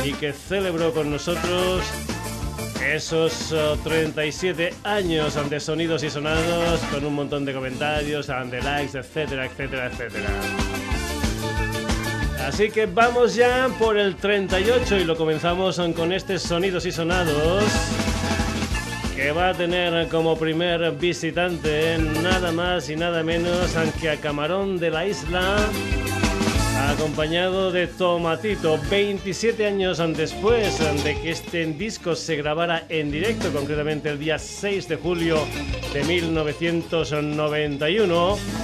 [0.04, 1.82] y que celebró con nosotros
[2.92, 9.46] esos 37 años ante sonidos y sonados con un montón de comentarios, de likes, etcétera,
[9.46, 10.28] etcétera, etcétera.
[12.46, 17.64] Así que vamos ya por el 38 y lo comenzamos con este sonidos y sonados
[19.14, 24.78] que va a tener como primer visitante nada más y nada menos que a Camarón
[24.78, 25.56] de la Isla,
[26.90, 34.08] acompañado de Tomatito, 27 años después de que este disco se grabara en directo, concretamente
[34.08, 35.46] el día 6 de julio
[35.92, 38.63] de 1991.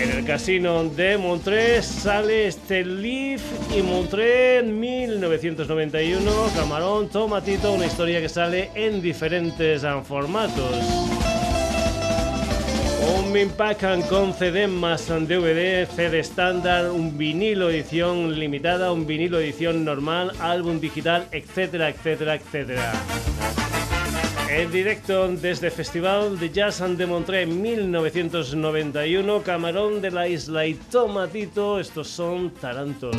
[0.00, 3.42] En el casino de Montreux sale este Leaf
[3.76, 10.84] y Montreux en 1991, Camarón, Tomatito, una historia que sale en diferentes formatos.
[13.16, 19.84] Un Minpack con CD más DVD, CD estándar, un vinilo edición limitada, un vinilo edición
[19.84, 22.92] normal, álbum digital, etcétera, etcétera, etcétera.
[24.50, 31.78] En directo desde Festival de Jazz de Montreux 1991, Camarón de la Isla y Tomatito,
[31.78, 33.14] estos son Tarantos.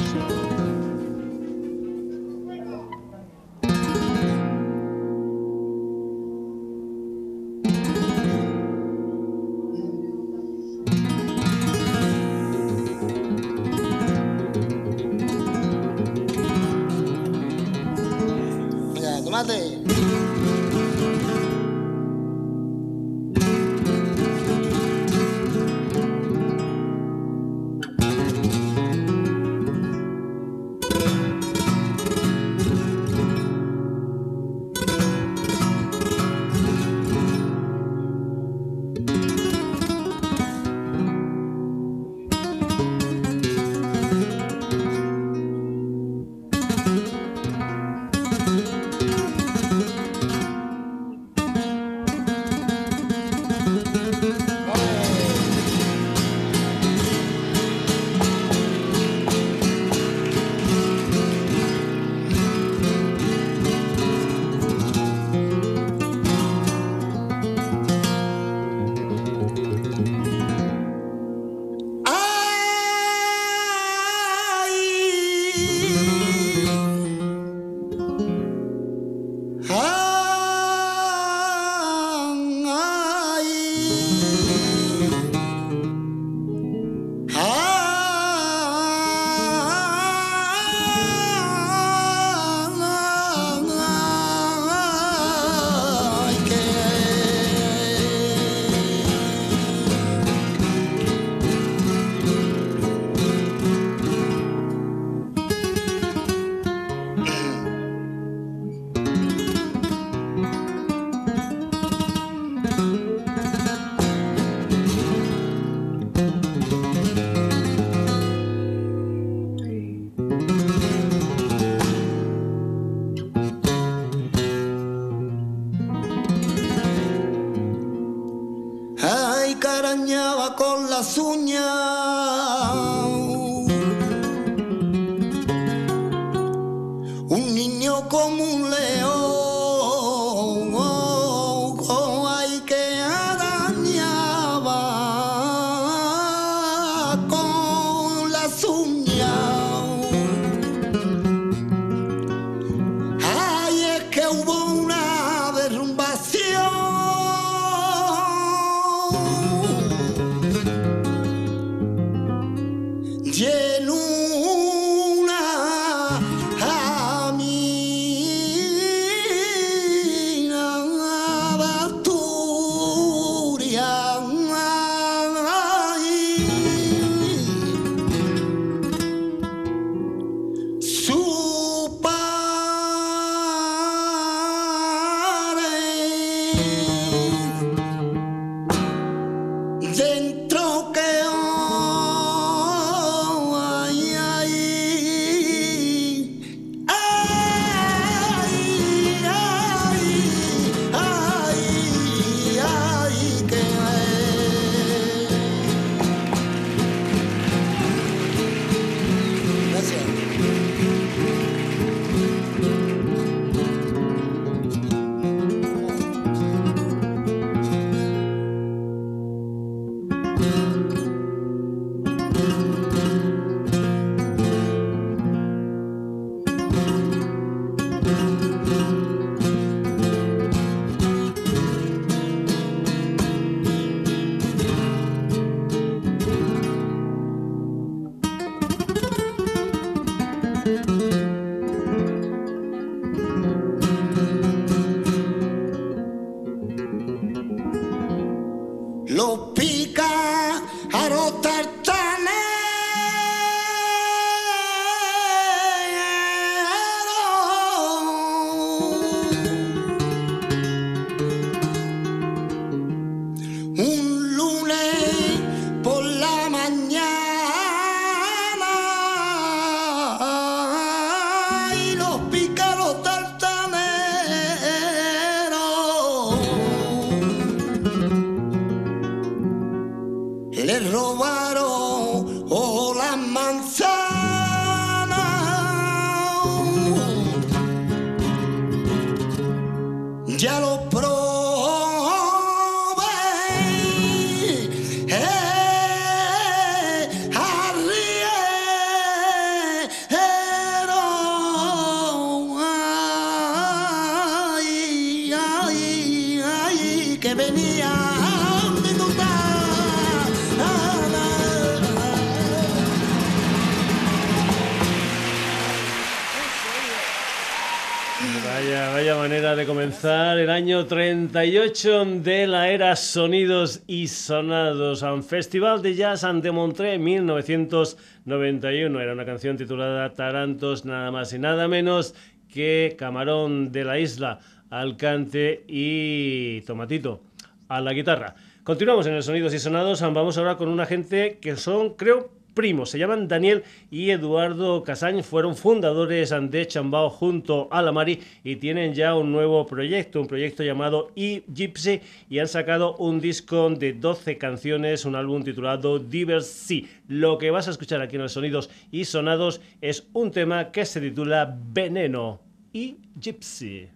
[129.89, 132.08] arañaba con las uñas.
[321.31, 328.99] de la era Sonidos y Sonados, un festival de jazz ante Montré 1991.
[328.99, 332.15] Era una canción titulada Tarantos, nada más y nada menos
[332.51, 334.39] que Camarón de la Isla,
[334.71, 337.21] Alcante y Tomatito
[337.67, 338.33] a la guitarra.
[338.63, 342.89] Continuamos en el Sonidos y Sonados, vamos ahora con una gente que son, creo, primos.
[342.89, 345.23] Se llaman Daniel y Eduardo Casañ.
[345.23, 350.27] Fueron fundadores de Chambao junto a la Mari y tienen ya un nuevo proyecto, un
[350.27, 355.99] proyecto llamado E Gypsy y han sacado un disco de 12 canciones, un álbum titulado
[355.99, 356.89] Diversity.
[357.07, 360.83] Lo que vas a escuchar aquí en los sonidos y sonados es un tema que
[360.83, 362.41] se titula Veneno
[362.73, 363.87] y Gypsy.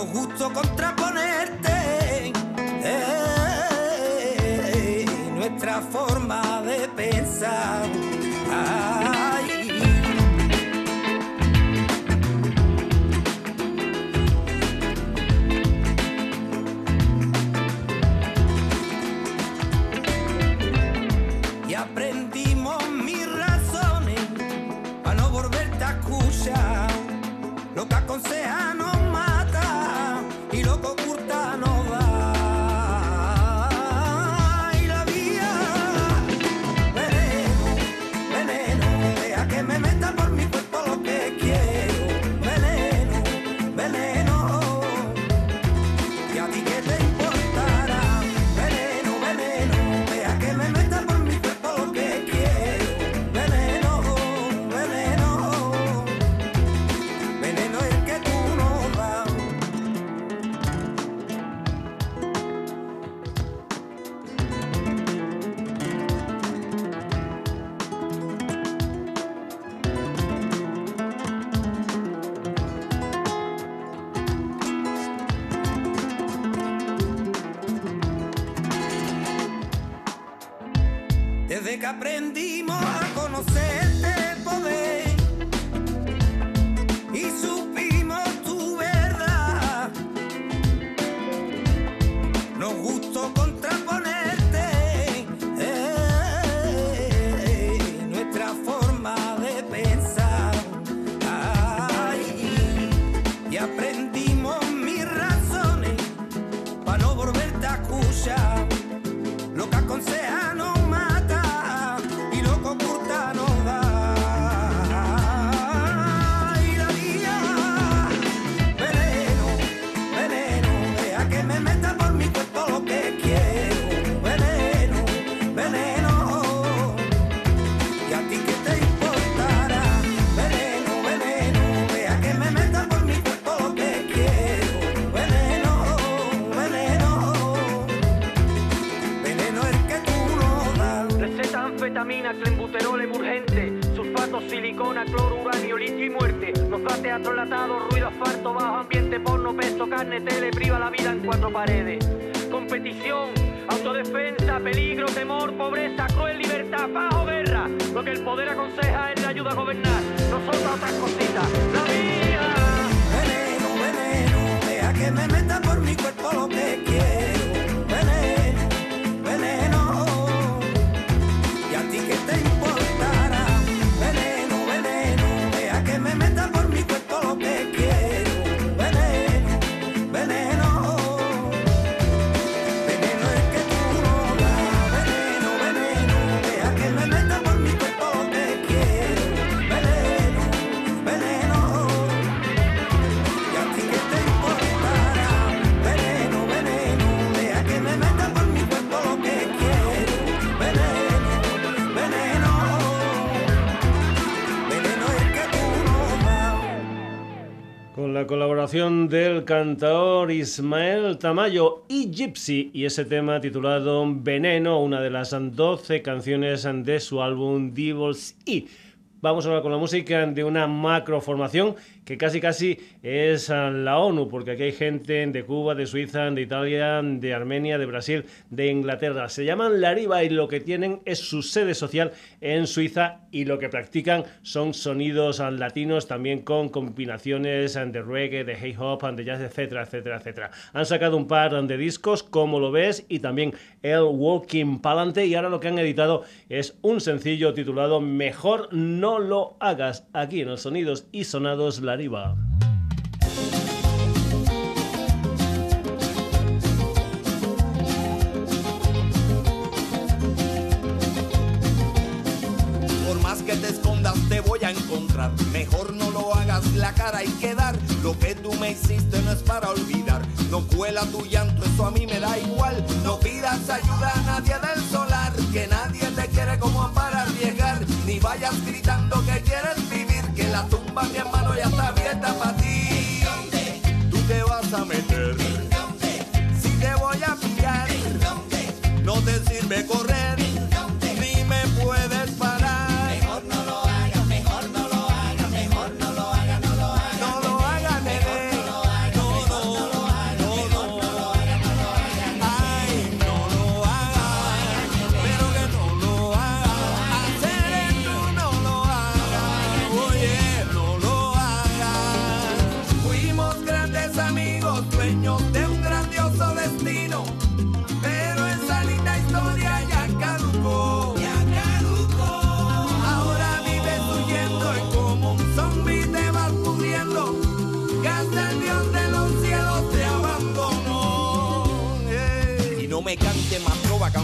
[0.00, 2.32] lo justo contraponerte.
[2.82, 3.44] Eh,
[5.34, 7.86] nuestra forma de pensar.
[21.68, 24.20] Y aprendimos mis razones
[25.04, 26.90] para no volverte a escuchar
[27.74, 27.94] lo que
[150.10, 152.04] carne, tele, priva la vida en cuatro paredes.
[152.50, 153.30] Competición,
[153.68, 157.68] autodefensa, peligro, temor, pobreza, cruel libertad, bajo guerra.
[157.94, 161.48] Lo que el poder aconseja es la ayuda a gobernar, nosotros otras cositas.
[161.72, 162.54] La vida.
[163.20, 167.19] Veneno, veneno, deja que me meta por mi cuerpo lo que
[208.14, 215.10] la colaboración del cantador Ismael Tamayo y Gypsy y ese tema titulado Veneno, una de
[215.10, 218.64] las 12 canciones de su álbum Devils E.
[219.20, 221.76] Vamos a hablar con la música de una macroformación
[222.10, 226.40] que casi casi es la ONU, porque aquí hay gente de Cuba, de Suiza, de
[226.40, 229.28] Italia, de Armenia, de Brasil, de Inglaterra.
[229.28, 233.60] Se llaman Lariba y lo que tienen es su sede social en Suiza y lo
[233.60, 239.40] que practican son sonidos latinos también con combinaciones de reggae, de hip hop, de jazz,
[239.40, 240.50] etcétera, etcétera, etcétera.
[240.72, 245.36] Han sacado un par de discos, como lo ves, y también el Walking Palante y
[245.36, 250.48] ahora lo que han editado es un sencillo titulado Mejor no lo hagas aquí en
[250.48, 252.36] los sonidos y sonados Lariba por
[263.22, 265.30] más que te escondas te voy a encontrar.
[265.52, 267.76] Mejor no lo hagas, la cara hay que dar.
[268.02, 270.22] Lo que tú me hiciste no es para olvidar.
[270.50, 272.84] No cuela tu llanto, eso a mí me da igual.
[273.04, 277.78] No pidas ayuda a nadie del solar, que nadie te quiere como para arriesgar.
[278.06, 279.89] Ni vayas gritando que quieres
[280.60, 283.22] la tumba mi hermano ya está abierta para ti.
[284.72, 285.36] a meter?
[286.62, 287.88] Si te voy a pillar,
[289.02, 290.09] no te sirve correr.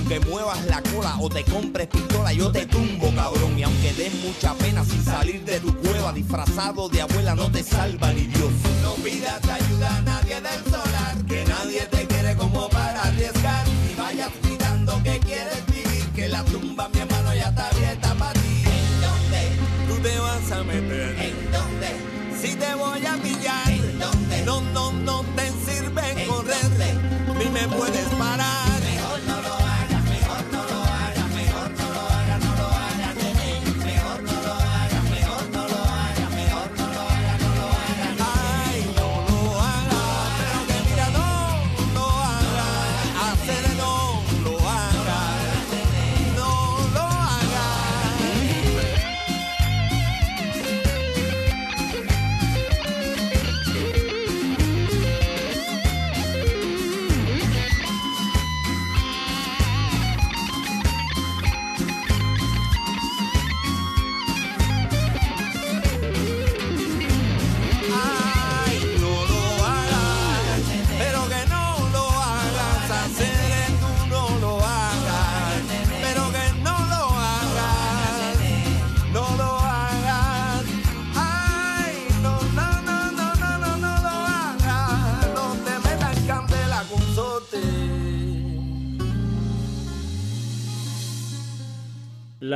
[0.07, 3.59] Aunque muevas la cola o te compres pistola, yo te tumbo, cabrón.
[3.59, 7.65] Y aunque des mucha pena sin salir de tu cueva, disfrazado de abuela, no te
[7.65, 8.53] salva ni Dios.
[8.83, 13.67] No pidas ayuda a nadie del solar, que nadie te quiere como para arriesgar.
[13.91, 18.33] Y vayas gritando que quieres vivir, que la tumba, mi hermano, ya está abierta para
[18.35, 18.63] ti.
[18.65, 19.43] ¿En dónde?
[19.89, 21.17] Tú te vas a meter.
[21.21, 21.89] ¿En dónde?
[22.41, 23.71] Si te voy a pillar.
[23.71, 24.43] ¿En dónde?
[24.45, 26.95] No, no, no te sirve correr,
[27.39, 28.66] ni me puedes parar.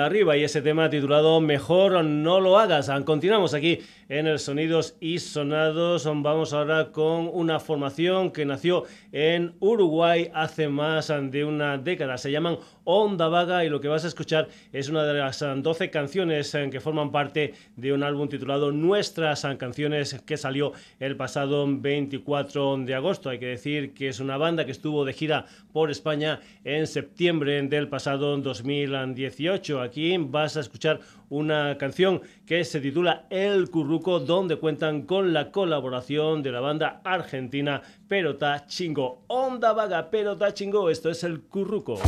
[0.06, 2.90] Arriba y ese tema titulado Mejor no lo hagas.
[3.04, 6.04] Continuamos aquí en el Sonidos y Sonados.
[6.04, 12.18] Vamos ahora con una formación que nació en Uruguay hace más de una década.
[12.18, 15.90] Se llaman Onda Vaga y lo que vas a escuchar es una de las 12
[15.90, 22.78] canciones que forman parte de un álbum titulado Nuestras canciones que salió el pasado 24
[22.78, 23.30] de agosto.
[23.30, 27.62] Hay que decir que es una banda que estuvo de gira por España en septiembre
[27.62, 29.80] del pasado 2018.
[29.80, 35.50] Aquí vas a escuchar una canción que se titula El Curruco, donde cuentan con la
[35.52, 39.22] colaboración de la banda argentina Perota Chingo.
[39.28, 42.00] Onda vaga, Perota Chingo, esto es El Curruco.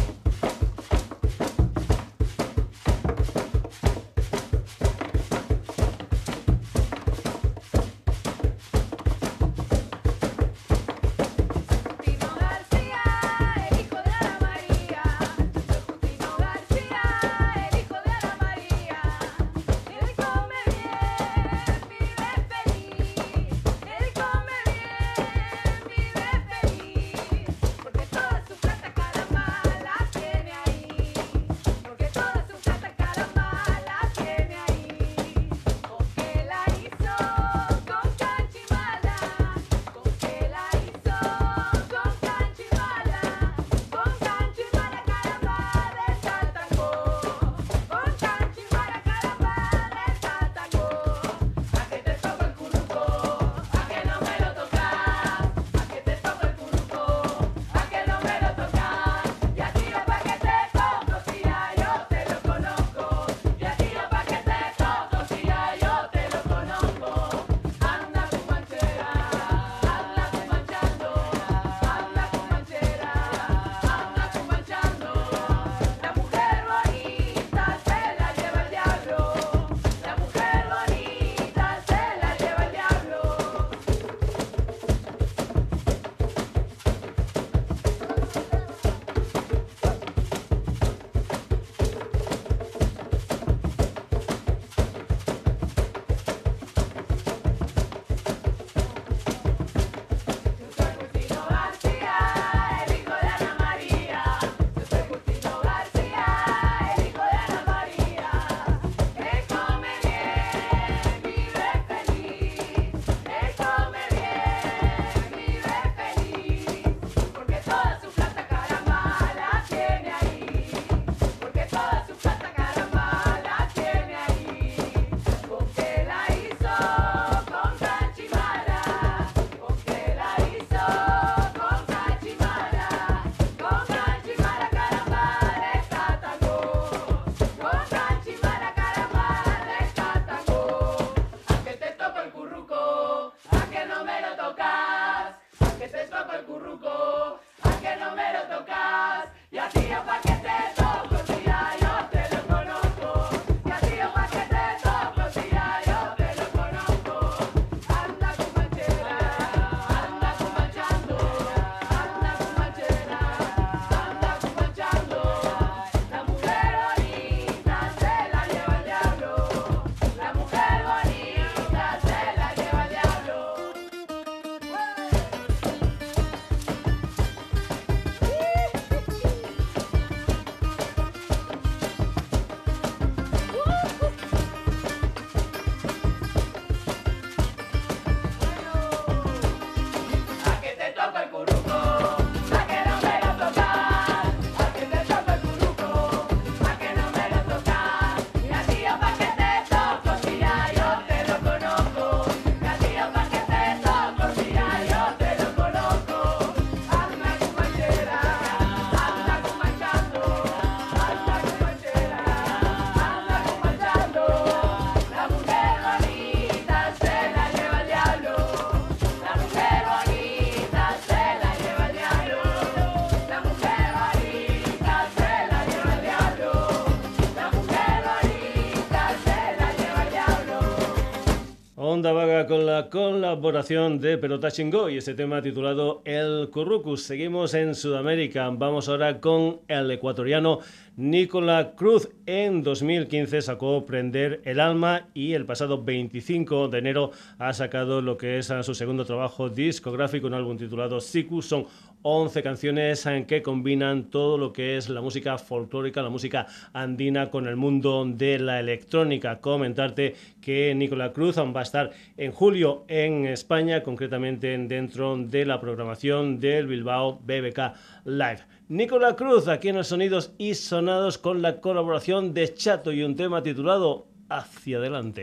[233.32, 237.04] Colaboración de Pelota Chingó y este tema titulado El Currucus.
[237.04, 238.50] Seguimos en Sudamérica.
[238.50, 240.58] Vamos ahora con el ecuatoriano
[240.96, 247.54] Nicola Cruz en 2015 sacó Prender el Alma y el pasado 25 de enero ha
[247.54, 251.40] sacado lo que es su segundo trabajo discográfico, un álbum titulado Siku.
[251.40, 251.64] Son
[252.02, 257.30] 11 canciones en que combinan todo lo que es la música folclórica, la música andina
[257.30, 259.40] con el mundo de la electrónica.
[259.40, 265.60] Comentarte que Nicola Cruz va a estar en julio en España, concretamente dentro de la
[265.60, 267.72] programación del Bilbao BBK
[268.04, 268.40] Live.
[268.68, 273.14] Nicola Cruz aquí en los Sonidos y Sonados con la colaboración de Chato y un
[273.14, 275.22] tema titulado Hacia adelante.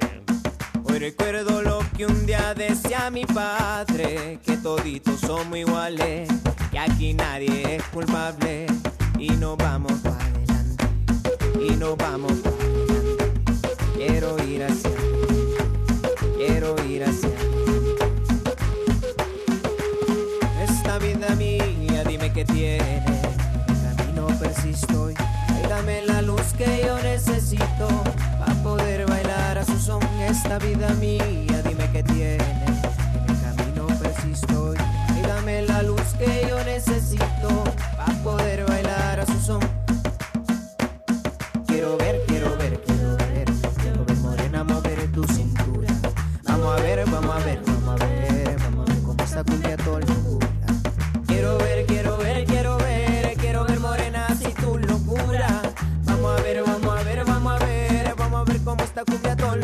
[0.84, 6.30] Hoy recuerdo lo que un día decía mi padre, que toditos somos iguales
[6.72, 8.68] que aquí nadie es culpable
[9.18, 10.86] y no vamos para adelante,
[11.60, 13.32] y no vamos para adelante.
[13.96, 14.92] Quiero ir hacia,
[16.38, 17.30] quiero ir hacia.
[20.64, 23.04] Esta vida mía, dime qué tiene,
[23.98, 25.16] camino persisto y
[25.68, 27.88] dame la luz que yo necesito
[28.40, 30.02] para poder bailar a su son.
[30.22, 31.26] Esta vida mía,
[31.64, 32.38] dime qué tiene,
[33.42, 34.74] camino persisto
[35.40, 37.64] dame la luz que yo necesito
[37.96, 39.60] para poder bailar a su son.
[41.66, 43.46] Quiero ver, quiero ver, quiero ver,
[43.82, 45.94] quiero ver morena mover tu cintura.
[46.44, 49.78] Vamos a ver, vamos a ver, vamos a ver, vamos a ver cómo esta cumbia
[49.78, 50.48] todo locura.
[51.28, 55.62] Quiero ver, quiero ver, quiero ver, quiero ver morena si tu locura.
[56.04, 59.38] Vamos a ver, vamos a ver, vamos a ver, vamos a ver cómo esta cumbia
[59.38, 59.56] todo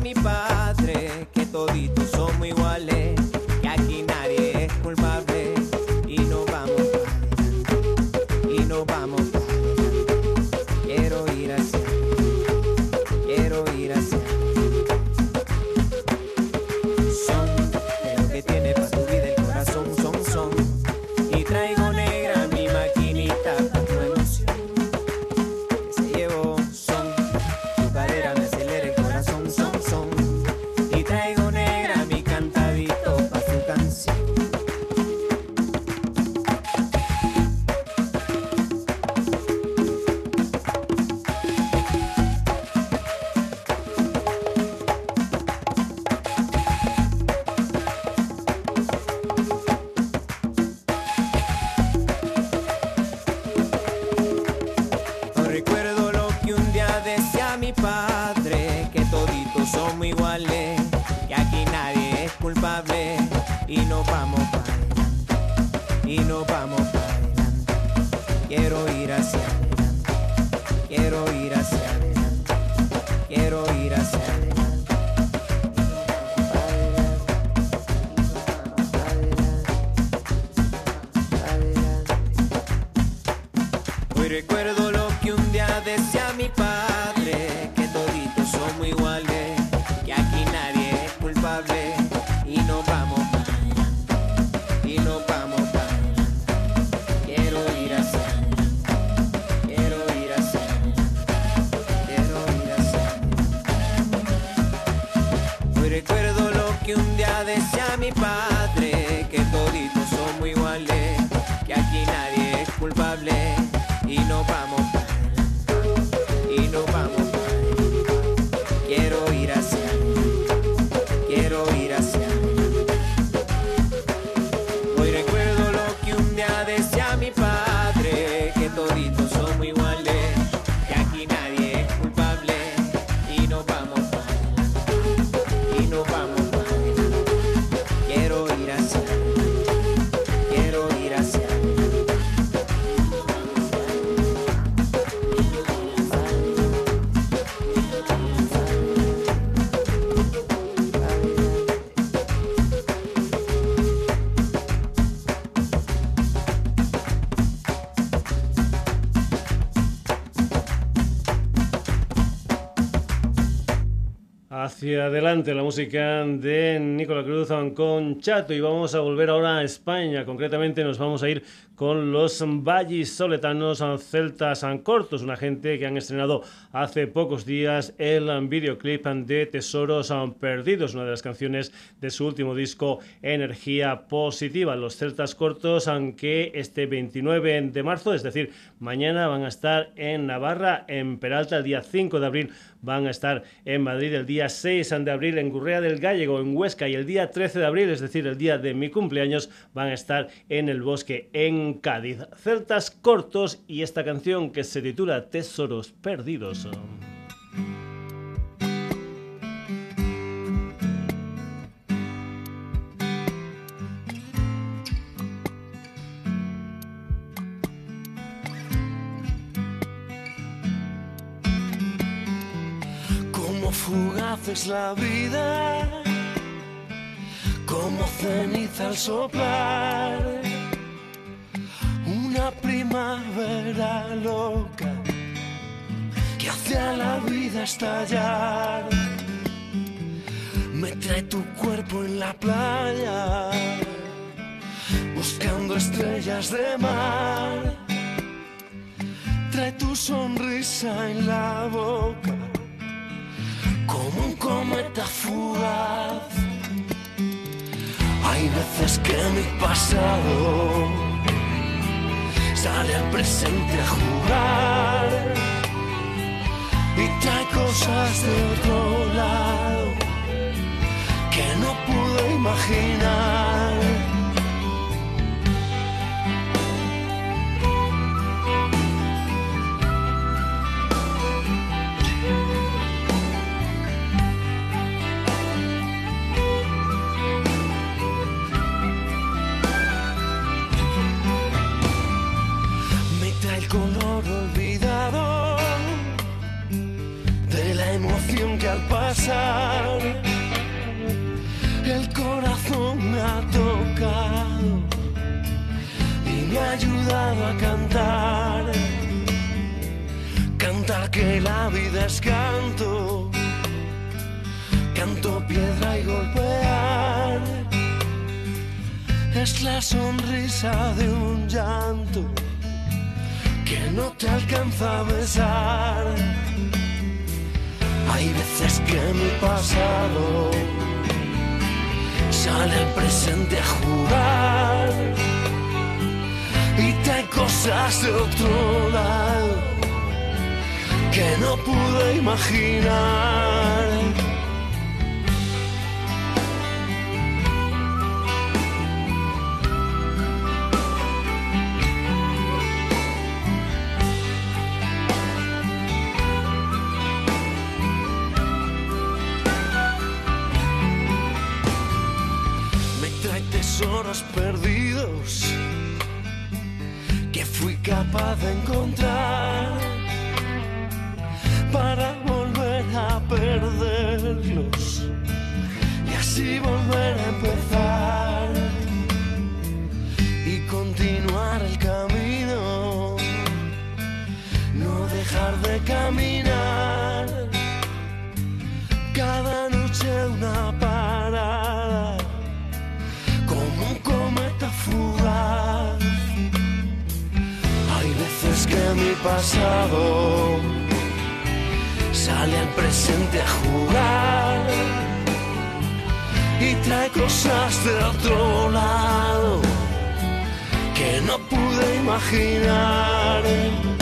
[0.00, 3.17] mi padre que toditos somos iguales,
[164.94, 170.24] adelante la música de Nicola Cruz con Chato y vamos a volver ahora a España.
[170.24, 171.42] Concretamente nos vamos a ir
[171.78, 179.06] con los vallisoletanos celtas cortos, una gente que han estrenado hace pocos días el videoclip
[179.06, 184.74] de Tesoros Perdidos, una de las canciones de su último disco Energía Positiva.
[184.74, 190.26] Los celtas cortos, aunque este 29 de marzo, es decir, mañana van a estar en
[190.26, 192.50] Navarra, en Peralta, el día 5 de abril
[192.82, 196.56] van a estar en Madrid el día 6 de abril, en Gurrea del Gallego, en
[196.56, 199.88] Huesca, y el día 13 de abril, es decir, el día de mi cumpleaños, van
[199.88, 202.18] a estar en el bosque en Cádiz.
[202.36, 206.68] Celtas cortos y esta canción que se titula Tesoros Perdidos.
[224.50, 226.02] es la vida,
[227.66, 230.47] como ceniza al soplar,
[232.38, 234.92] una primavera loca
[236.38, 238.84] que hace a la vida estallar.
[240.72, 243.50] Me trae tu cuerpo en la playa,
[245.16, 247.76] buscando estrellas de mar.
[249.50, 252.36] Trae tu sonrisa en la boca
[253.86, 256.22] como un cometa fugaz.
[258.30, 261.07] Hay veces que mi pasado
[262.62, 265.08] sale al presente a jugar
[266.96, 269.86] y trae cosas de otro lado
[271.30, 273.37] que no pude imaginar.
[332.98, 334.88] Presente a jugar
[336.76, 339.54] y trae cosas de otro lado
[341.12, 343.68] que no pude imaginar.
[368.40, 369.07] Capaz de
[402.12, 404.60] sale al presente a jugar
[406.60, 409.60] y trae cosas de otro lado
[410.94, 413.97] que no pude imaginar.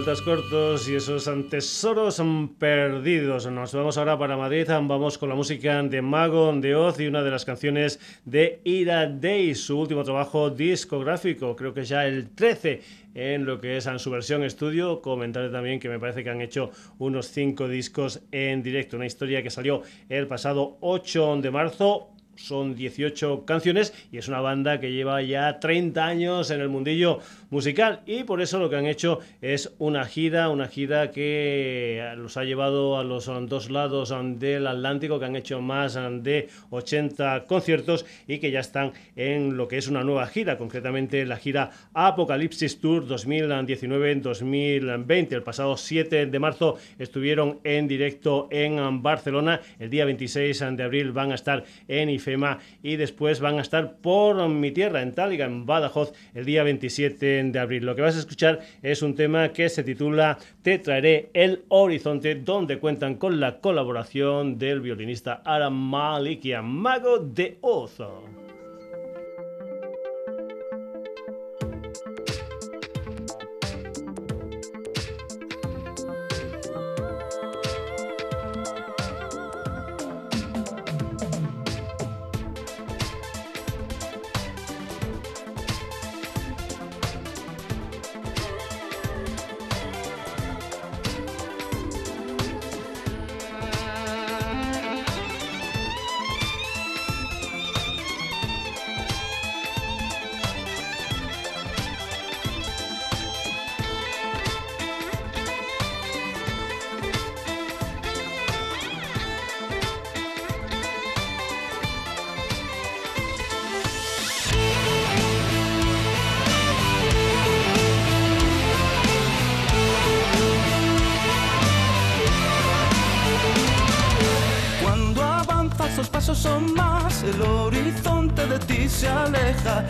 [0.00, 2.22] Celtas cortos y esos tesoros
[2.58, 3.50] perdidos.
[3.50, 7.22] Nos vamos ahora para Madrid, vamos con la música de Mago de Oz y una
[7.22, 12.80] de las canciones de Ira Day, su último trabajo discográfico, creo que ya el 13
[13.12, 15.02] en lo que es en su versión estudio.
[15.02, 19.42] Comentaré también que me parece que han hecho unos 5 discos en directo, una historia
[19.42, 24.92] que salió el pasado 8 de marzo son 18 canciones y es una banda que
[24.92, 29.18] lleva ya 30 años en el mundillo musical y por eso lo que han hecho
[29.42, 35.18] es una gira, una gira que los ha llevado a los dos lados del Atlántico,
[35.18, 39.88] que han hecho más de 80 conciertos y que ya están en lo que es
[39.88, 45.32] una nueva gira, concretamente la gira Apocalipsis Tour 2019-2020.
[45.32, 51.12] El pasado 7 de marzo estuvieron en directo en Barcelona, el día 26 de abril
[51.12, 55.46] van a estar en IFEMA y después van a estar por mi tierra, en Táliga,
[55.46, 57.86] en Badajoz, el día 27 de abril.
[57.86, 62.34] Lo que vas a escuchar es un tema que se titula Te traeré el horizonte,
[62.34, 68.39] donde cuentan con la colaboración del violinista Aram Malikia, mago de Ozo.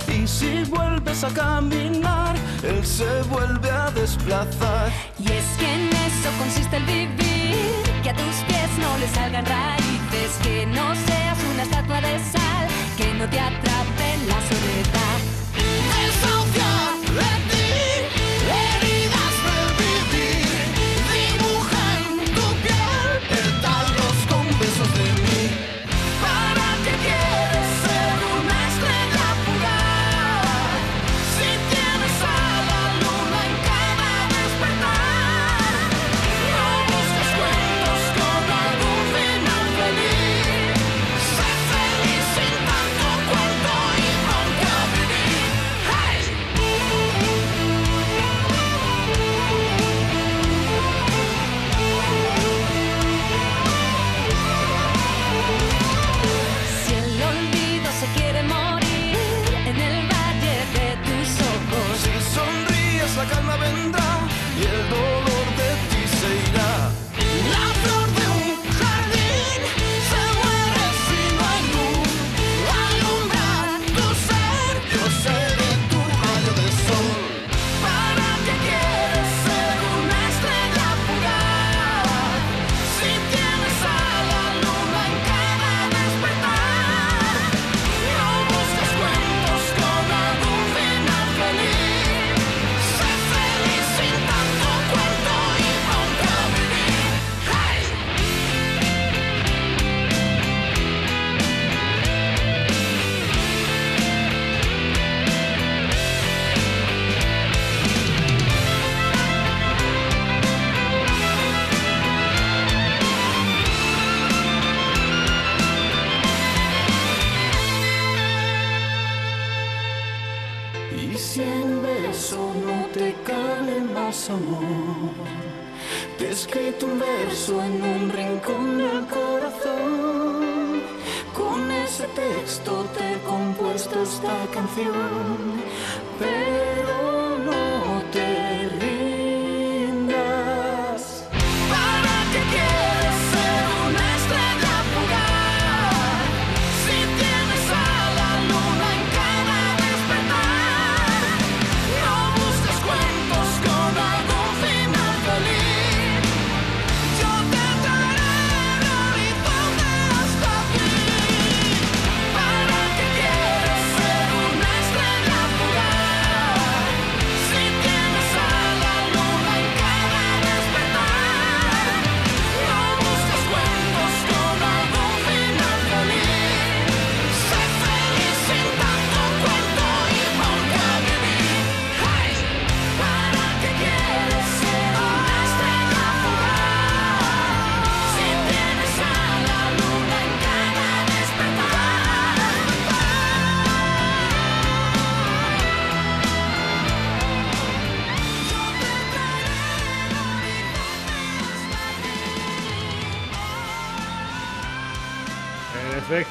[0.08, 4.92] Y si vuelves a caminar, él se vuelve a desplazar.
[5.18, 7.56] Y es que en eso consiste el vivir,
[8.02, 12.68] que a tus pies no le salgan raíces, que no seas una estatua de sal,
[12.96, 13.69] que no te atrape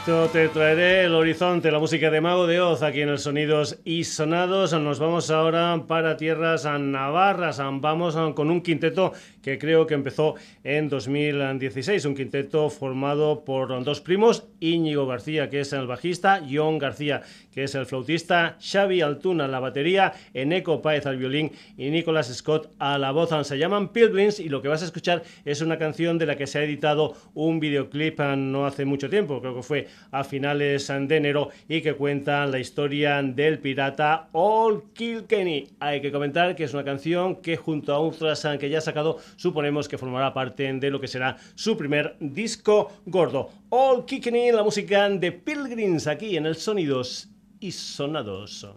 [0.10, 0.89] Perfecto, te traeré
[1.42, 4.74] horizonte, la música de Mago de Oz aquí en el Sonidos y Sonados.
[4.74, 7.60] Nos vamos ahora para tierras navarras.
[7.60, 10.36] Vamos con un quinteto que creo que empezó
[10.66, 12.04] en 2016.
[12.04, 17.22] Un quinteto formado por dos primos, Íñigo García, que es el bajista, John García,
[17.54, 22.74] que es el flautista, Xavi Altuna la batería, Eneco Paez al violín y Nicolas Scott
[22.80, 23.30] a la voz.
[23.48, 26.48] Se llaman Pilgrims y lo que vas a escuchar es una canción de la que
[26.48, 31.16] se ha editado un videoclip no hace mucho tiempo, creo que fue a finales de
[31.16, 31.29] enero
[31.68, 35.68] y que cuenta la historia del pirata Old Kilkenny.
[35.80, 39.18] Hay que comentar que es una canción que junto a otras que ya ha sacado
[39.36, 43.50] suponemos que formará parte de lo que será su primer disco gordo.
[43.70, 48.68] All Kilkenny, la música de Pilgrims aquí en el Sonidos y Sonados.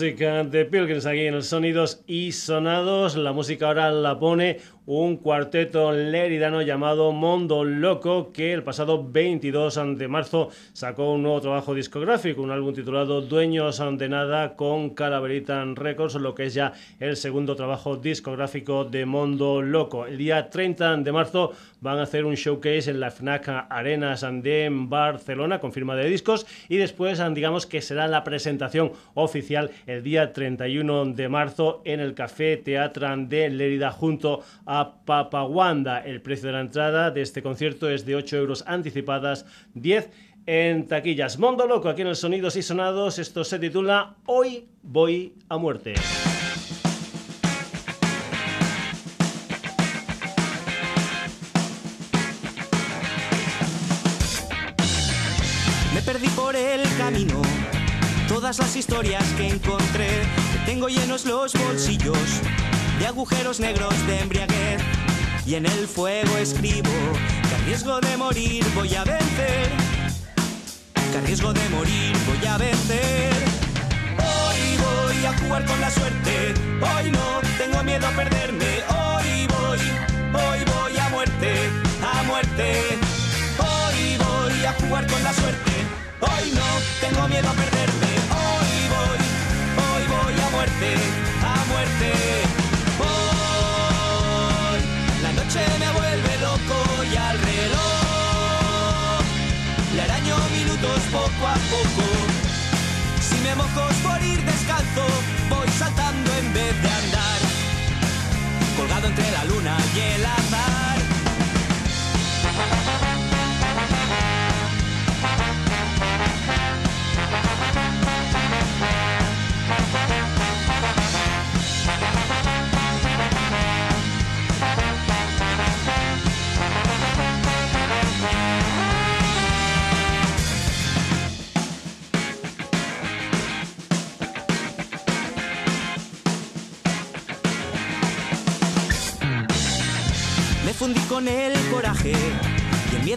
[0.00, 3.16] La música de Pilgrims aquí en el Sonidos y Sonados.
[3.16, 9.78] La música ahora la pone un cuarteto leridano llamado Mondo Loco que el pasado 22
[9.96, 15.64] de marzo sacó un nuevo trabajo discográfico, un álbum titulado Dueños de Nada con Calaverita
[15.76, 20.06] Records, lo que es ya el segundo trabajo discográfico de Mondo Loco.
[20.06, 24.68] El día 30 de marzo van a hacer un showcase en la FNAC Arenas de
[24.72, 30.32] Barcelona con firma de discos y después digamos que será la presentación oficial el día
[30.32, 35.98] 31 de marzo en el Café Teatro de Lérida junto a Papaguanda.
[35.98, 40.10] El precio de la entrada de este concierto es de 8 euros anticipadas, 10
[40.46, 41.38] en taquillas.
[41.38, 43.18] Mondo Loco, aquí en el Sonidos y Sonados.
[43.18, 45.94] Esto se titula Hoy voy a muerte.
[58.58, 60.08] Las historias que encontré,
[60.66, 62.18] tengo llenos los bolsillos
[62.98, 64.82] de agujeros negros de embriaguez.
[65.46, 66.90] Y en el fuego escribo
[67.48, 69.70] que a riesgo de morir voy a vencer.
[71.12, 73.32] Que a riesgo de morir voy a vencer.
[74.18, 76.52] Hoy voy a jugar con la suerte.
[76.82, 78.82] Hoy no tengo miedo a perderme.
[78.88, 79.78] Hoy voy,
[80.34, 81.70] hoy voy a muerte,
[82.02, 82.98] a muerte.
[83.58, 85.72] Hoy voy a jugar con la suerte.
[86.20, 86.66] Hoy no
[87.00, 88.19] tengo miedo a perderme.
[90.60, 90.94] Hoy hoy voy a muerte,
[91.42, 92.50] a muerte.
[95.50, 99.22] Se me vuelve loco y al reloj
[99.96, 102.04] le araño minutos poco a poco.
[103.20, 104.39] Si me mojo por ir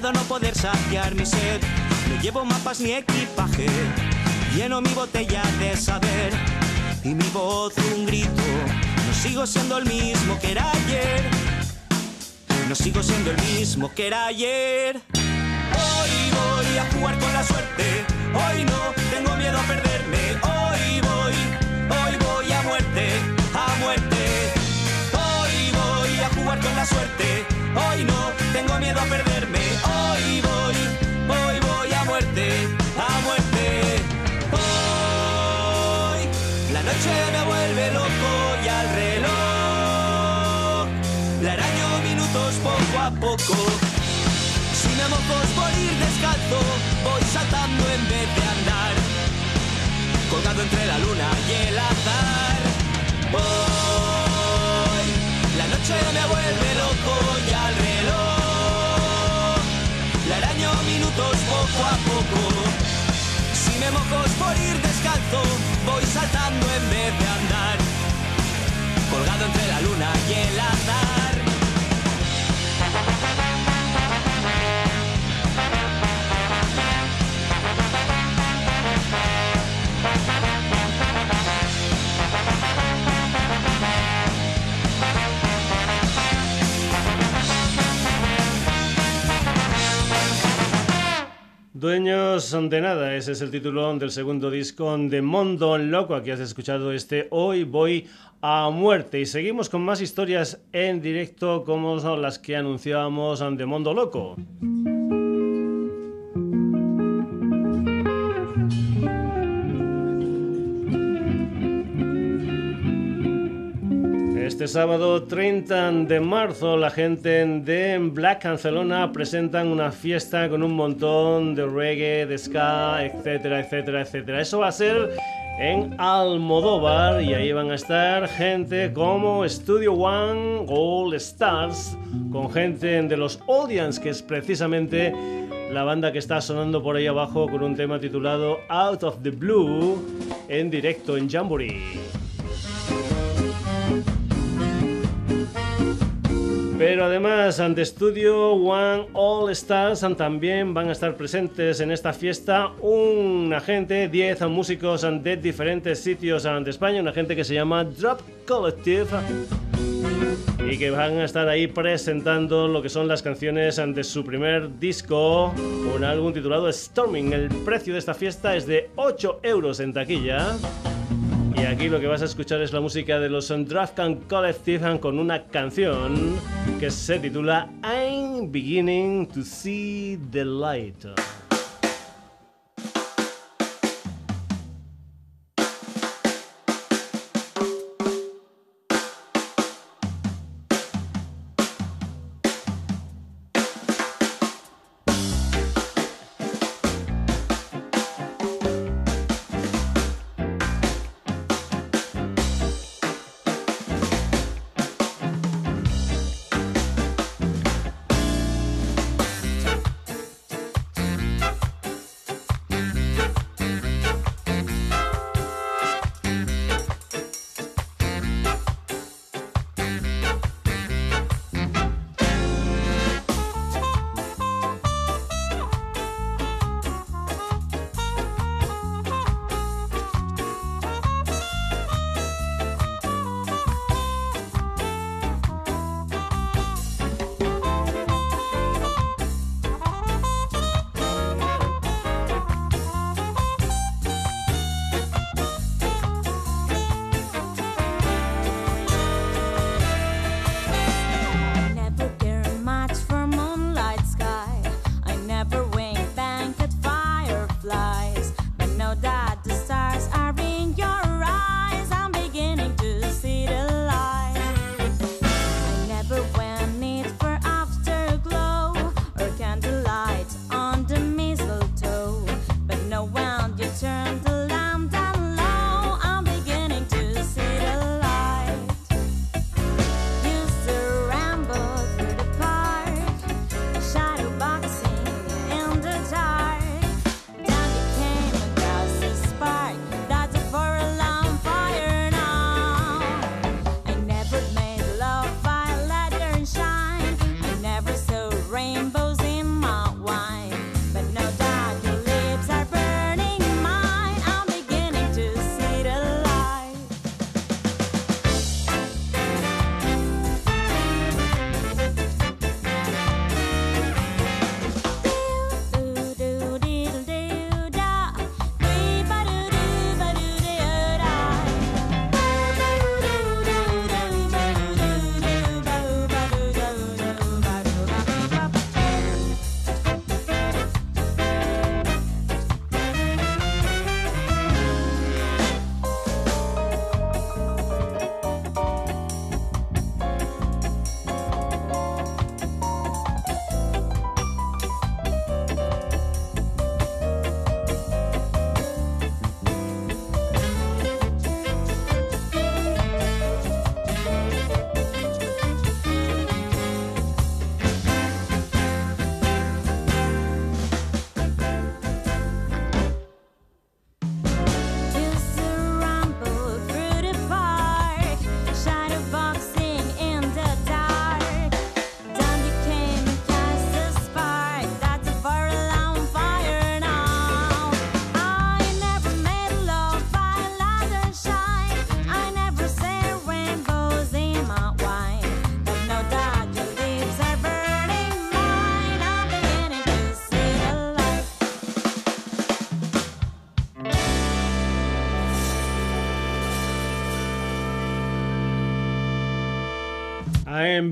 [0.03, 1.61] miedo a no poder saciar mi sed.
[2.09, 3.67] No llevo mapas ni equipaje,
[4.55, 6.33] lleno mi botella de saber
[7.03, 8.43] y mi voz un grito.
[9.07, 11.23] No sigo siendo el mismo que era ayer.
[12.67, 15.01] No sigo siendo el mismo que era ayer.
[15.15, 18.05] Hoy voy a jugar con la suerte.
[18.33, 18.79] Hoy no
[19.11, 20.23] tengo miedo a perderme.
[20.41, 21.35] Hoy voy,
[21.97, 23.09] hoy voy a muerte,
[23.53, 24.53] a muerte.
[25.13, 27.52] Hoy voy a jugar con la suerte.
[27.93, 29.59] Hoy no tengo miedo a perderme.
[29.85, 30.75] Hoy voy,
[31.29, 32.67] hoy voy a muerte,
[32.97, 34.01] a muerte.
[34.51, 36.21] Hoy
[36.73, 38.31] la noche me vuelve loco
[38.65, 39.27] y al reloj
[41.43, 43.57] le araño minutos poco a poco.
[44.73, 46.61] Si me mojo por ir descalzo,
[47.03, 48.93] voy saltando en vez de andar,
[50.31, 52.59] colgado entre la luna y el azar.
[53.33, 55.05] Hoy
[55.59, 56.82] la noche me vuelve loco
[61.15, 62.41] poco a poco.
[63.53, 65.43] Si me mojo por ir descalzo,
[65.85, 67.77] voy saltando en vez de andar,
[69.11, 71.12] colgado entre la luna y el azar.
[91.83, 96.15] Dueños de nada, ese es el título del segundo disco de Mondo Loco.
[96.15, 98.07] Aquí has escuchado este Hoy voy
[98.39, 99.19] a muerte.
[99.19, 104.37] Y seguimos con más historias en directo como son las que anunciábamos de Mondo Loco.
[114.63, 120.73] Este sábado 30 de marzo la gente de Black Barcelona presentan una fiesta con un
[120.73, 124.39] montón de reggae, de ska, etcétera, etcétera, etcétera.
[124.39, 125.17] Eso va a ser
[125.59, 131.97] en Almodóvar y ahí van a estar gente como Studio One, All Stars,
[132.31, 135.13] con gente de los Audience, que es precisamente
[135.73, 139.31] la banda que está sonando por ahí abajo con un tema titulado Out of the
[139.31, 140.01] Blue
[140.47, 142.22] en directo en Jamboree.
[146.85, 152.73] Pero además, ante Studio One All Stars también van a estar presentes en esta fiesta
[152.81, 158.19] un agente, 10 músicos de diferentes sitios de España, una gente que se llama Drop
[158.45, 159.07] Collective
[160.69, 164.77] y que van a estar ahí presentando lo que son las canciones de su primer
[164.77, 165.53] disco,
[165.95, 167.31] un álbum titulado Storming.
[167.31, 170.57] El precio de esta fiesta es de 8 euros en taquilla.
[171.63, 175.17] Y aquí lo que vas a escuchar es la música de los Draftcan Collective con
[175.17, 176.35] una canción
[176.77, 181.05] que se titula I'm Beginning to See the Light.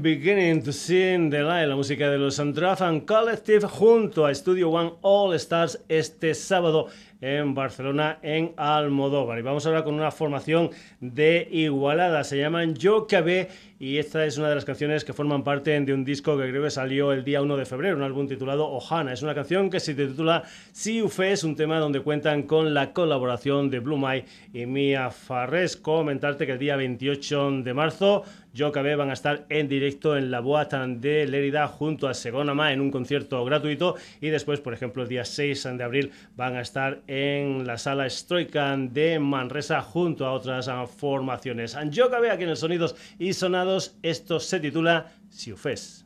[0.01, 4.93] Beginning to Sing the Light, la música de los and Collective junto a Studio One
[5.01, 6.87] All Stars este sábado
[7.21, 9.37] en Barcelona, en Almodóvar.
[9.37, 12.23] Y vamos ahora con una formación de Igualada.
[12.23, 13.49] Se llaman Yo Cabé
[13.81, 16.61] y esta es una de las canciones que forman parte de un disco que creo
[16.61, 19.11] que salió el día 1 de febrero, un álbum titulado Ohana.
[19.11, 22.93] Es una canción que se titula Si Ufe, es un tema donde cuentan con la
[22.93, 24.23] colaboración de Blue Mai
[24.53, 25.77] y Mia Farres.
[25.77, 28.23] Comentarte que el día 28 de marzo
[28.53, 32.81] Yo van a estar en directo en la Boate de Lérida junto a Segonama en
[32.81, 36.99] un concierto gratuito y después, por ejemplo, el día 6 de abril van a estar
[37.07, 41.75] en la sala Stroika de Manresa junto a otras formaciones.
[41.89, 43.70] Yo aquí en el Sonidos y Sonados,
[44.01, 46.05] esto se titula Siufes.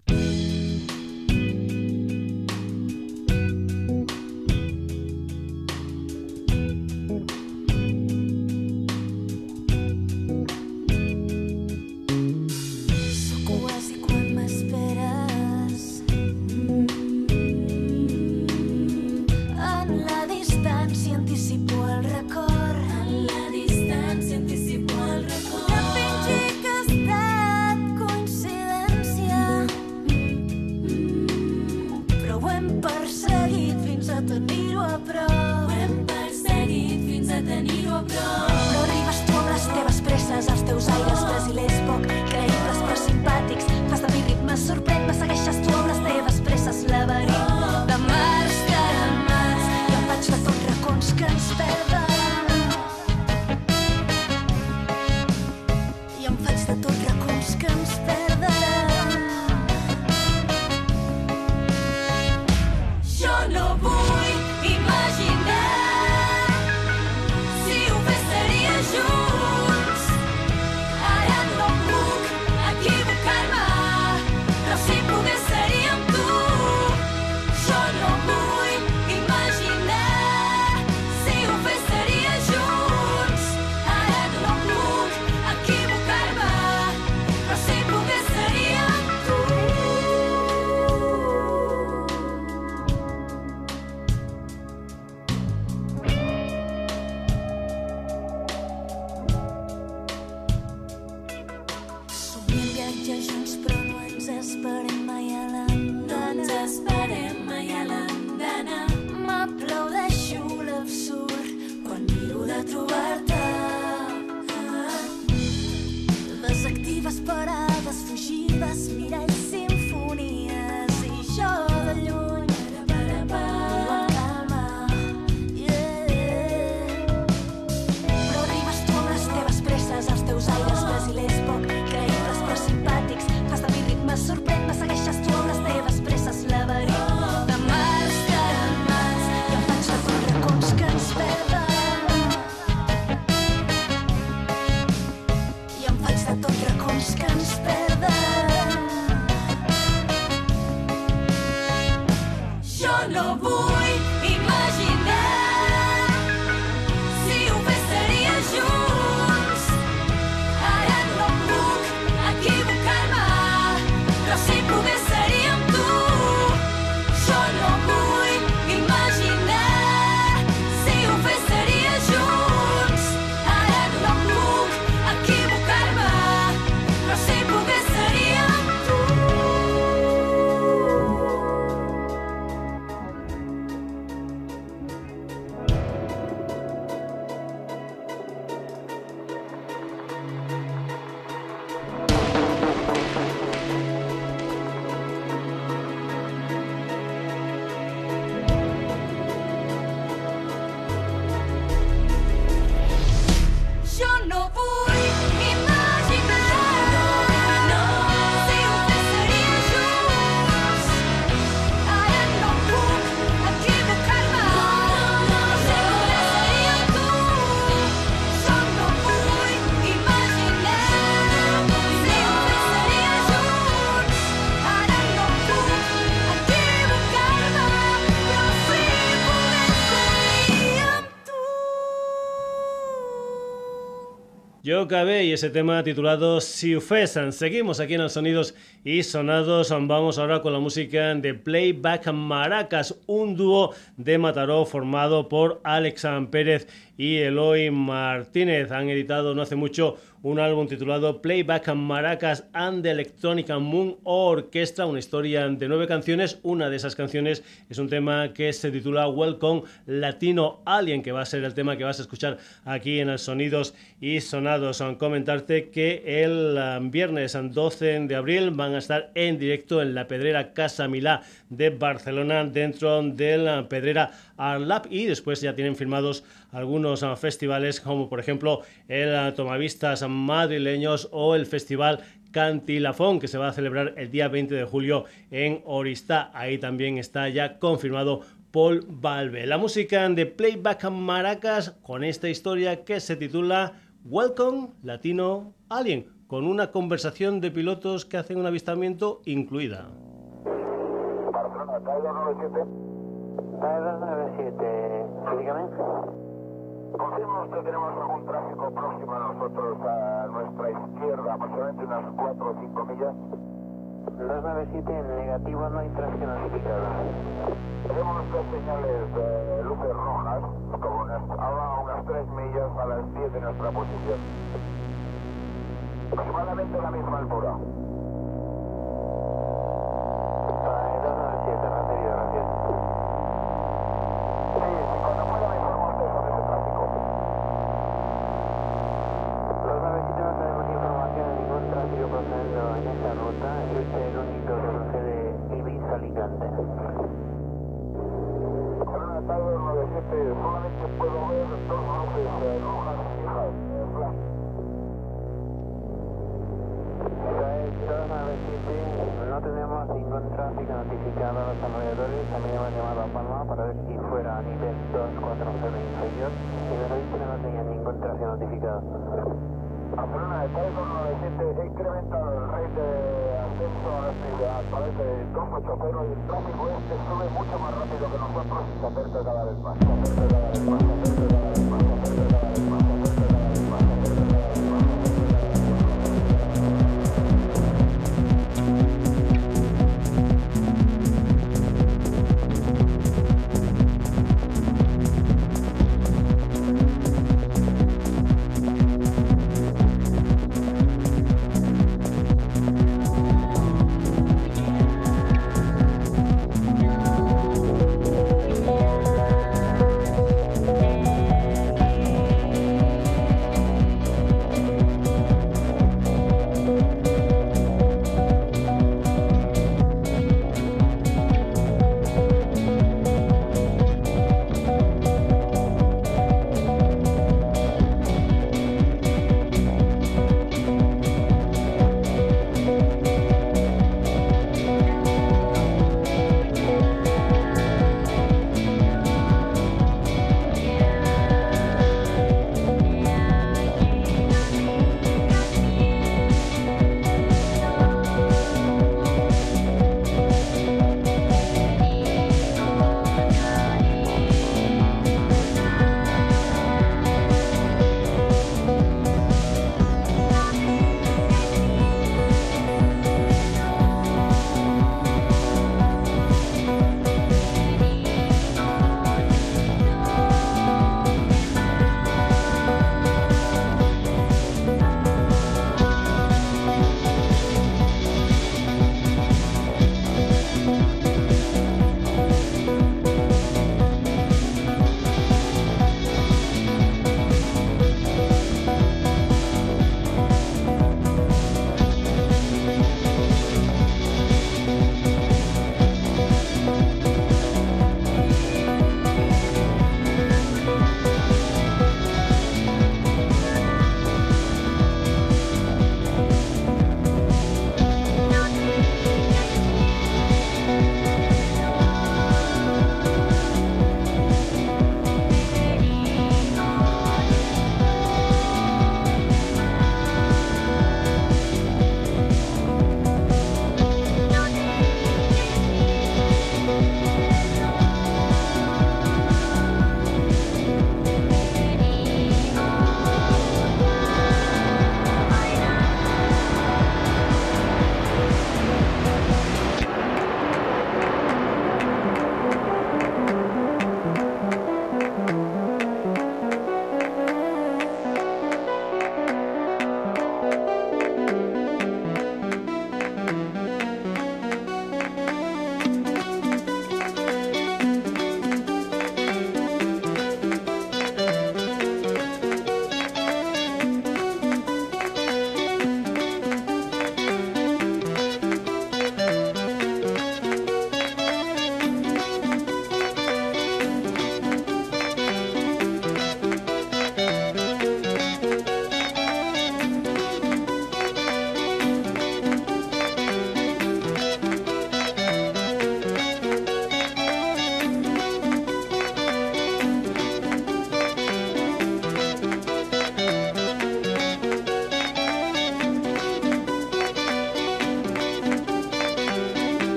[234.88, 237.34] Y ese tema titulado Siufesan.
[237.34, 239.72] Seguimos aquí en los sonidos y sonados.
[239.72, 246.06] Vamos ahora con la música de Playback Maracas, un dúo de Mataró formado por Alex
[246.30, 246.68] Pérez
[246.98, 248.72] y Eloy Martínez.
[248.72, 254.88] Han editado no hace mucho un álbum titulado Playback Maracas and the Electronic Moon Orchestra,
[254.88, 256.40] una historia de nueve canciones.
[256.42, 261.22] Una de esas canciones es un tema que se titula Welcome Latino Alien, que va
[261.22, 264.84] a ser el tema que vas a escuchar aquí en el Sonidos y Sonados.
[264.98, 270.08] Comentarte que el um, viernes 12 de abril van a estar en directo en la
[270.08, 273.70] Pedrera Casa Milá de Barcelona dentro de la
[274.38, 280.08] Arlap y después ya tienen firmados algunos uh, festivales como por ejemplo el uh, Tomavistas
[280.08, 285.06] madrileños o el Festival Cantilafón, que se va a celebrar el día 20 de julio
[285.32, 286.32] en Oristá.
[286.34, 289.46] Ahí también está ya confirmado Paul Valve.
[289.46, 293.74] La música de Playback Maracas con esta historia que se titula
[294.04, 299.90] Welcome Latino Alien, con una conversación de pilotos que hacen un avistamiento incluida.
[303.36, 305.06] Barcelona, 97,
[305.38, 305.68] dígame.
[306.98, 312.56] Confirmo que tenemos algún tráfico próximo a nosotros, a nuestra izquierda, aproximadamente unas 4 o
[312.62, 313.16] 5 millas.
[314.18, 316.86] 297 en negativo, no hay tráfico notificado.
[317.88, 320.42] Tenemos dos señales de luces rojas,
[320.80, 324.20] como unas, ahora unas 3 millas a las 10 de nuestra posición.
[326.12, 327.85] Aproximadamente a la misma altura.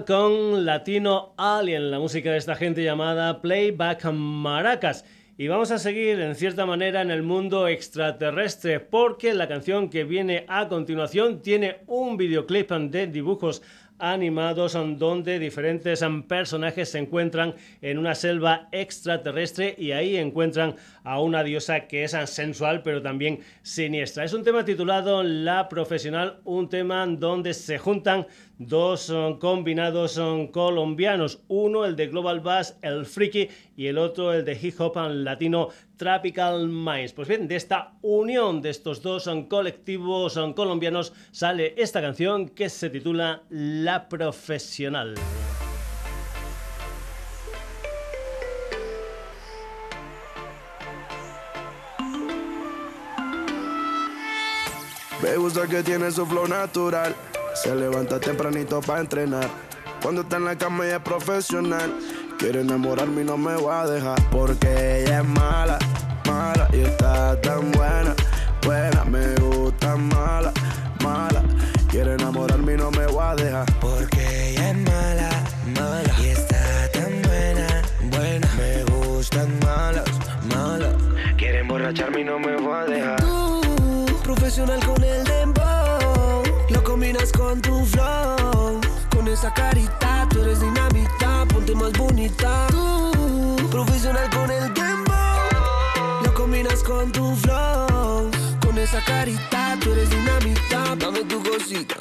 [0.00, 5.04] Welcome Latino Alien, la música de esta gente llamada Playback Maracas.
[5.36, 10.04] Y vamos a seguir en cierta manera en el mundo extraterrestre porque la canción que
[10.04, 13.60] viene a continuación tiene un videoclip de dibujos
[14.00, 21.44] animados donde diferentes personajes se encuentran en una selva extraterrestre y ahí encuentran a una
[21.44, 24.24] diosa que es sensual pero también siniestra.
[24.24, 28.26] Es un tema titulado La Profesional, un tema donde se juntan
[28.58, 34.44] dos combinados son colombianos, uno el de Global Bass, el Freaky, y el otro el
[34.44, 35.68] de Hip Hop Latino
[36.00, 37.12] Tropical Minds.
[37.12, 42.88] Pues bien, de esta unión de estos dos colectivos colombianos sale esta canción que se
[42.88, 45.14] titula La Profesional.
[55.22, 57.14] Me gusta que tiene su flow natural
[57.54, 59.50] se levanta tempranito para entrenar.
[60.02, 61.92] Cuando está en la cama ella es profesional.
[62.38, 64.18] Quiere enamorarme y no me va a dejar.
[64.30, 65.78] Porque ella es mala,
[66.90, 68.14] está tan buena,
[68.62, 69.04] buena.
[69.04, 70.52] Me gusta mala,
[71.02, 71.42] mala.
[71.88, 73.66] Quiere enamorarme y no me va a dejar.
[73.80, 75.30] Porque ella es mala,
[75.78, 77.66] mala y está tan buena,
[78.10, 78.48] buena.
[78.56, 80.10] Me gustan malas,
[80.54, 80.94] malas.
[81.36, 83.20] Quiere emborracharme y no me va a dejar.
[83.20, 85.90] Tú, profesional con el dembow
[86.90, 88.80] combinas con tu flow.
[89.14, 92.66] Con esa carita, tú eres dinamita, ponte más bonita.
[92.68, 94.99] Tú, profesional con el tempo.
[97.00, 98.30] Combinas con tu flow.
[98.60, 101.96] Con esa carita, tú eres dinamita, dame tu cosita.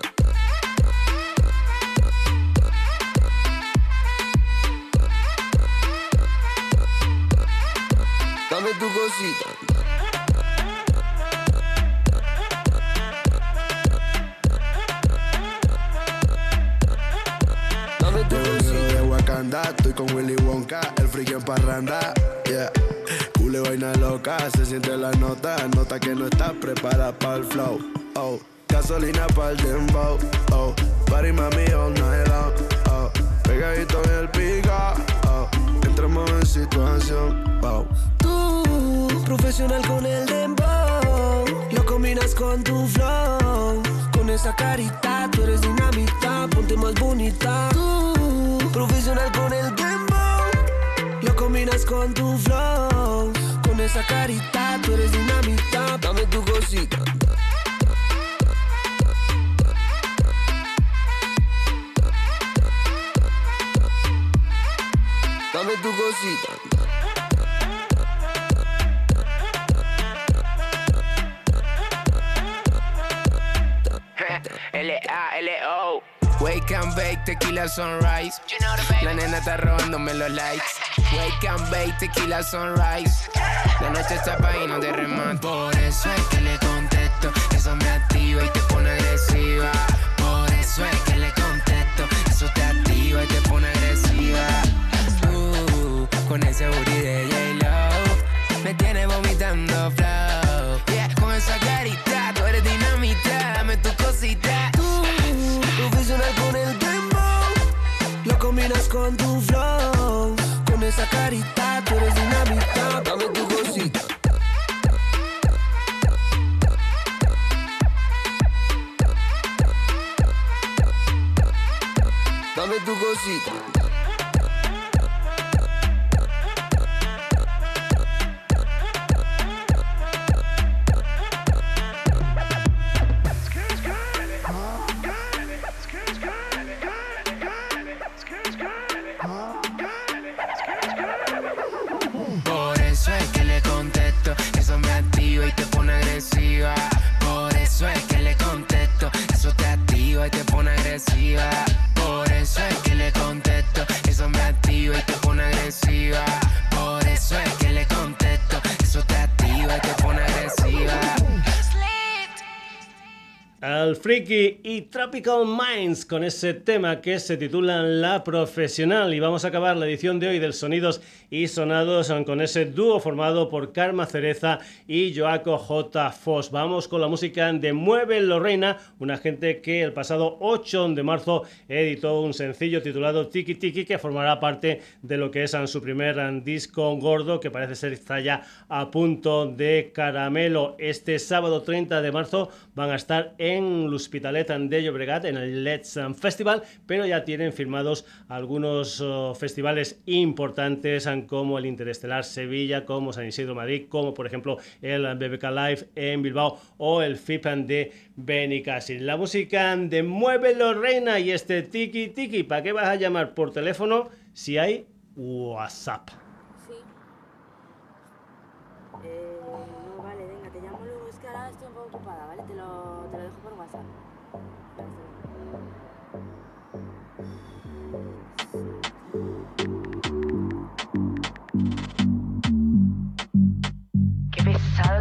[8.49, 9.48] Dame tu cosita.
[19.51, 22.13] Estoy con Willy Wonka, el friki en parranda.
[22.45, 22.71] Yeah.
[23.39, 25.57] Cule vaina loca, se siente la nota.
[25.75, 27.79] Nota que no está preparada para el flow.
[28.15, 30.19] Oh, gasolina para el dembow.
[30.51, 30.75] Oh,
[31.07, 32.53] party mami all night long.
[32.91, 33.09] Oh,
[33.41, 34.93] pegadito en el pica.
[35.27, 35.47] Oh,
[35.83, 37.59] entramos en situación.
[37.61, 37.87] Wow.
[38.19, 41.45] Tú, profesional con el dembow.
[41.71, 43.81] Lo combinas con tu flow.
[44.13, 46.47] Con esa carita, tú eres dinamita.
[46.51, 47.69] Ponte más bonita.
[47.73, 48.13] Tú,
[48.71, 50.43] Profesional con el dembow.
[51.21, 53.33] Lo combinas con tu flow.
[53.65, 55.97] Con esa carita, tú eres dinamita.
[55.97, 56.97] Dame tu cosita.
[65.53, 66.53] Dame tu cosita.
[74.73, 78.39] L-A-L-O Wake and bake, tequila sunrise.
[79.03, 80.79] La nena está robándome los likes.
[81.13, 83.29] Wake and bake, tequila sunrise.
[83.81, 85.39] La noche está pa' y no te remate.
[85.39, 87.33] Por eso es que le contesto.
[87.53, 89.71] Eso me activa y te pone agresiva.
[90.15, 92.07] Por eso es que le contesto.
[92.29, 94.47] Eso te activa y te pone agresiva.
[95.33, 98.63] Uh, con ese booty de J-Lo.
[98.63, 100.79] Me tiene vomitando flow.
[100.87, 103.53] Yeah, con esa carita, tú eres dinamita.
[103.55, 104.71] Dame tu cosita
[108.99, 110.35] con tu flow.
[110.65, 113.01] Con esa carita, tú eres dinamita.
[113.01, 114.01] Dame tu cosita.
[122.55, 123.68] Dame tu cosita.
[163.95, 169.13] Freaky y Tropical Minds con ese tema que se titula La Profesional.
[169.13, 172.99] Y vamos a acabar la edición de hoy del Sonidos y Sonados con ese dúo
[172.99, 176.11] formado por Karma Cereza y Joaco J.
[176.11, 176.51] Foss.
[176.51, 181.43] Vamos con la música de Mueve Lorena, una gente que el pasado 8 de marzo
[181.67, 186.43] editó un sencillo titulado Tiki Tiki que formará parte de lo que es su primer
[186.43, 190.75] disco gordo que parece ser está ya a punto de caramelo.
[190.79, 195.63] Este sábado 30 de marzo van a estar en en l'Hospitalet de Llobregat, en el
[195.63, 203.13] Let's Festival, pero ya tienen firmados algunos oh, festivales importantes como el Interestelar Sevilla, como
[203.13, 207.91] San Isidro Madrid, como por ejemplo el BBK Live en Bilbao o el FIPAN de
[208.15, 209.05] Benicassin.
[209.05, 213.51] La música de Muévelo Reina y este Tiki Tiki, ¿para qué vas a llamar por
[213.51, 216.28] teléfono si hay WhatsApp?